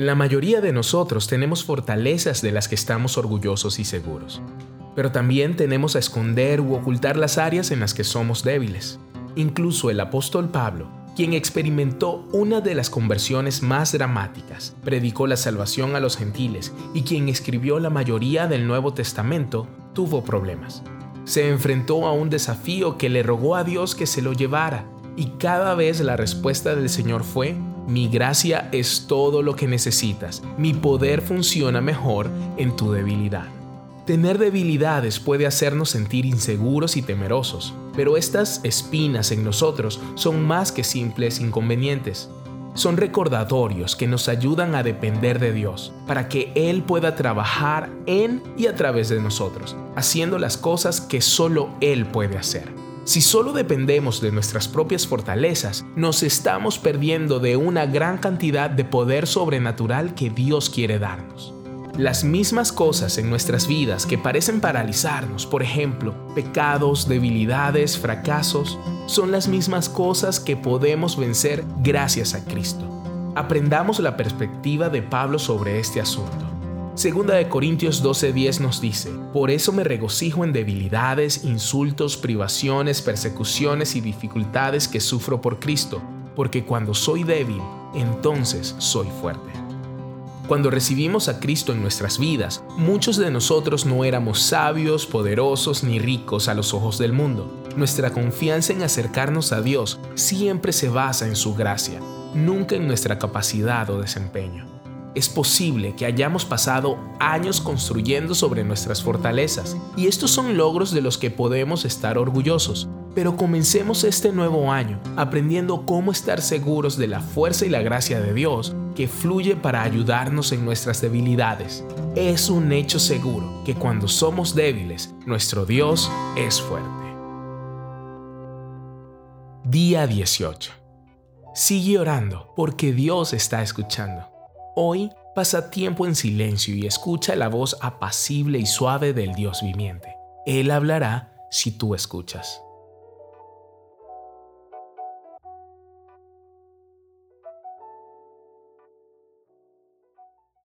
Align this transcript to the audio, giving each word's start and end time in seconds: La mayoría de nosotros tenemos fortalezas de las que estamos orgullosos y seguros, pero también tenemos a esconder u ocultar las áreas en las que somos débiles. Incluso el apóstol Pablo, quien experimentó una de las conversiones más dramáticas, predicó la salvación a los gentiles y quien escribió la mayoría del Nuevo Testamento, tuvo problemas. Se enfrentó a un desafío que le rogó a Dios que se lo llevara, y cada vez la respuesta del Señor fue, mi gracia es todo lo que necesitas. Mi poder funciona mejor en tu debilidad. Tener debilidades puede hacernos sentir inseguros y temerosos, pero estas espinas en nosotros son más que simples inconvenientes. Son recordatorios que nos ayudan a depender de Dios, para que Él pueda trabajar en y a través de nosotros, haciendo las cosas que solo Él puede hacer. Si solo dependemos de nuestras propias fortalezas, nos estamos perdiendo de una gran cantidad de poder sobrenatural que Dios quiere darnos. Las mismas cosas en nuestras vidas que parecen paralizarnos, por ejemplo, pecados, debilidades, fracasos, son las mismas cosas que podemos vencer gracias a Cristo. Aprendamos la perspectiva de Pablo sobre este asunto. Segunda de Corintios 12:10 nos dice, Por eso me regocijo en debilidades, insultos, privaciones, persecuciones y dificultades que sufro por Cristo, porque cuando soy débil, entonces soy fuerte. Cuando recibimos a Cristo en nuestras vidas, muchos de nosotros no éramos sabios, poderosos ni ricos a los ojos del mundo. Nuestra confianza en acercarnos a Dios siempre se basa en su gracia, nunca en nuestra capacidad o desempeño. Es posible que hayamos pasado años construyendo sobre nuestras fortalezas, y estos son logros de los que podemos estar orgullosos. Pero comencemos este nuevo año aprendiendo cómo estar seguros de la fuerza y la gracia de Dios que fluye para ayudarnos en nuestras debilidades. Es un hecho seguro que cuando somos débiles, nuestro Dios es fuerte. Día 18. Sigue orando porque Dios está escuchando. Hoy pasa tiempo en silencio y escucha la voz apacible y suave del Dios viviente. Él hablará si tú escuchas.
La 0.00 0.14
mayoría 0.14 0.62
de 0.62 0.72
nosotros 0.72 1.26
tenemos 1.26 1.62
fortalezas 1.62 2.40
de 2.40 2.52
las 2.52 2.68
que 2.68 2.74
estamos 2.74 3.18
orgullosos 3.18 3.78
y 3.78 3.84
seguros, 3.84 4.40
pero 4.96 5.12
también 5.12 5.56
tenemos 5.56 5.94
a 5.94 5.98
esconder 5.98 6.62
u 6.62 6.74
ocultar 6.74 7.18
las 7.18 7.36
áreas 7.36 7.70
en 7.70 7.80
las 7.80 7.92
que 7.92 8.02
somos 8.02 8.42
débiles. 8.42 8.98
Incluso 9.36 9.90
el 9.90 10.00
apóstol 10.00 10.48
Pablo, 10.48 10.88
quien 11.14 11.34
experimentó 11.34 12.26
una 12.32 12.62
de 12.62 12.74
las 12.74 12.88
conversiones 12.88 13.60
más 13.60 13.92
dramáticas, 13.92 14.74
predicó 14.82 15.26
la 15.26 15.36
salvación 15.36 15.94
a 15.94 16.00
los 16.00 16.16
gentiles 16.16 16.72
y 16.94 17.02
quien 17.02 17.28
escribió 17.28 17.78
la 17.78 17.90
mayoría 17.90 18.46
del 18.46 18.66
Nuevo 18.66 18.94
Testamento, 18.94 19.66
tuvo 19.92 20.24
problemas. 20.24 20.82
Se 21.26 21.50
enfrentó 21.50 22.06
a 22.06 22.12
un 22.12 22.30
desafío 22.30 22.96
que 22.96 23.10
le 23.10 23.22
rogó 23.22 23.54
a 23.54 23.64
Dios 23.64 23.94
que 23.94 24.06
se 24.06 24.22
lo 24.22 24.32
llevara, 24.32 24.86
y 25.14 25.26
cada 25.38 25.74
vez 25.74 26.00
la 26.00 26.16
respuesta 26.16 26.74
del 26.74 26.88
Señor 26.88 27.22
fue, 27.22 27.54
mi 27.90 28.08
gracia 28.08 28.68
es 28.70 29.06
todo 29.08 29.42
lo 29.42 29.56
que 29.56 29.66
necesitas. 29.66 30.42
Mi 30.56 30.74
poder 30.74 31.22
funciona 31.22 31.80
mejor 31.80 32.30
en 32.56 32.76
tu 32.76 32.92
debilidad. 32.92 33.48
Tener 34.06 34.38
debilidades 34.38 35.18
puede 35.18 35.44
hacernos 35.44 35.90
sentir 35.90 36.24
inseguros 36.24 36.96
y 36.96 37.02
temerosos, 37.02 37.74
pero 37.96 38.16
estas 38.16 38.60
espinas 38.62 39.32
en 39.32 39.42
nosotros 39.42 40.00
son 40.14 40.46
más 40.46 40.70
que 40.70 40.84
simples 40.84 41.40
inconvenientes. 41.40 42.30
Son 42.74 42.96
recordatorios 42.96 43.96
que 43.96 44.06
nos 44.06 44.28
ayudan 44.28 44.76
a 44.76 44.84
depender 44.84 45.40
de 45.40 45.52
Dios, 45.52 45.92
para 46.06 46.28
que 46.28 46.52
Él 46.54 46.84
pueda 46.84 47.16
trabajar 47.16 47.90
en 48.06 48.40
y 48.56 48.68
a 48.68 48.76
través 48.76 49.08
de 49.08 49.20
nosotros, 49.20 49.76
haciendo 49.96 50.38
las 50.38 50.56
cosas 50.56 51.00
que 51.00 51.20
solo 51.20 51.70
Él 51.80 52.06
puede 52.06 52.38
hacer. 52.38 52.89
Si 53.04 53.22
solo 53.22 53.52
dependemos 53.52 54.20
de 54.20 54.30
nuestras 54.30 54.68
propias 54.68 55.06
fortalezas, 55.06 55.84
nos 55.96 56.22
estamos 56.22 56.78
perdiendo 56.78 57.40
de 57.40 57.56
una 57.56 57.86
gran 57.86 58.18
cantidad 58.18 58.68
de 58.68 58.84
poder 58.84 59.26
sobrenatural 59.26 60.14
que 60.14 60.30
Dios 60.30 60.68
quiere 60.68 60.98
darnos. 60.98 61.54
Las 61.96 62.24
mismas 62.24 62.72
cosas 62.72 63.18
en 63.18 63.28
nuestras 63.28 63.66
vidas 63.66 64.06
que 64.06 64.16
parecen 64.16 64.60
paralizarnos, 64.60 65.46
por 65.46 65.62
ejemplo, 65.62 66.14
pecados, 66.34 67.08
debilidades, 67.08 67.98
fracasos, 67.98 68.78
son 69.06 69.32
las 69.32 69.48
mismas 69.48 69.88
cosas 69.88 70.38
que 70.38 70.56
podemos 70.56 71.16
vencer 71.16 71.64
gracias 71.82 72.34
a 72.34 72.44
Cristo. 72.44 72.86
Aprendamos 73.34 73.98
la 73.98 74.16
perspectiva 74.16 74.88
de 74.88 75.02
Pablo 75.02 75.38
sobre 75.38 75.80
este 75.80 76.00
asunto. 76.00 76.49
Segunda 77.00 77.32
de 77.36 77.48
Corintios 77.48 78.02
12:10 78.02 78.60
nos 78.60 78.82
dice, 78.82 79.10
Por 79.32 79.50
eso 79.50 79.72
me 79.72 79.84
regocijo 79.84 80.44
en 80.44 80.52
debilidades, 80.52 81.44
insultos, 81.44 82.18
privaciones, 82.18 83.00
persecuciones 83.00 83.96
y 83.96 84.02
dificultades 84.02 84.86
que 84.86 85.00
sufro 85.00 85.40
por 85.40 85.60
Cristo, 85.60 86.02
porque 86.36 86.62
cuando 86.66 86.92
soy 86.92 87.24
débil, 87.24 87.62
entonces 87.94 88.74
soy 88.76 89.08
fuerte. 89.22 89.50
Cuando 90.46 90.70
recibimos 90.70 91.30
a 91.30 91.40
Cristo 91.40 91.72
en 91.72 91.80
nuestras 91.80 92.18
vidas, 92.18 92.62
muchos 92.76 93.16
de 93.16 93.30
nosotros 93.30 93.86
no 93.86 94.04
éramos 94.04 94.42
sabios, 94.42 95.06
poderosos 95.06 95.82
ni 95.82 95.98
ricos 95.98 96.48
a 96.48 96.54
los 96.54 96.74
ojos 96.74 96.98
del 96.98 97.14
mundo. 97.14 97.64
Nuestra 97.76 98.12
confianza 98.12 98.74
en 98.74 98.82
acercarnos 98.82 99.52
a 99.52 99.62
Dios 99.62 99.98
siempre 100.16 100.74
se 100.74 100.90
basa 100.90 101.26
en 101.26 101.36
su 101.36 101.54
gracia, 101.54 101.98
nunca 102.34 102.76
en 102.76 102.86
nuestra 102.86 103.18
capacidad 103.18 103.88
o 103.88 104.02
desempeño. 104.02 104.79
Es 105.14 105.28
posible 105.28 105.96
que 105.96 106.06
hayamos 106.06 106.44
pasado 106.44 106.96
años 107.18 107.60
construyendo 107.60 108.34
sobre 108.34 108.62
nuestras 108.62 109.02
fortalezas, 109.02 109.76
y 109.96 110.06
estos 110.06 110.30
son 110.30 110.56
logros 110.56 110.92
de 110.92 111.02
los 111.02 111.18
que 111.18 111.30
podemos 111.30 111.84
estar 111.84 112.16
orgullosos. 112.16 112.88
Pero 113.12 113.36
comencemos 113.36 114.04
este 114.04 114.30
nuevo 114.30 114.70
año 114.70 115.00
aprendiendo 115.16 115.84
cómo 115.84 116.12
estar 116.12 116.40
seguros 116.40 116.96
de 116.96 117.08
la 117.08 117.20
fuerza 117.20 117.66
y 117.66 117.68
la 117.68 117.82
gracia 117.82 118.20
de 118.20 118.32
Dios 118.32 118.72
que 118.94 119.08
fluye 119.08 119.56
para 119.56 119.82
ayudarnos 119.82 120.52
en 120.52 120.64
nuestras 120.64 121.00
debilidades. 121.00 121.84
Es 122.14 122.48
un 122.48 122.70
hecho 122.70 123.00
seguro 123.00 123.62
que 123.64 123.74
cuando 123.74 124.06
somos 124.06 124.54
débiles, 124.54 125.12
nuestro 125.26 125.66
Dios 125.66 126.08
es 126.36 126.60
fuerte. 126.60 126.88
Día 129.64 130.06
18. 130.06 130.72
Sigue 131.52 131.98
orando 131.98 132.52
porque 132.54 132.92
Dios 132.92 133.32
está 133.32 133.62
escuchando. 133.62 134.39
Hoy 134.74 135.12
pasa 135.34 135.70
tiempo 135.70 136.06
en 136.06 136.14
silencio 136.14 136.74
y 136.74 136.86
escucha 136.86 137.34
la 137.34 137.48
voz 137.48 137.76
apacible 137.80 138.58
y 138.58 138.66
suave 138.66 139.12
del 139.12 139.34
Dios 139.34 139.62
viviente. 139.62 140.16
Él 140.46 140.70
hablará 140.70 141.32
si 141.50 141.72
tú 141.72 141.94
escuchas. 141.94 142.62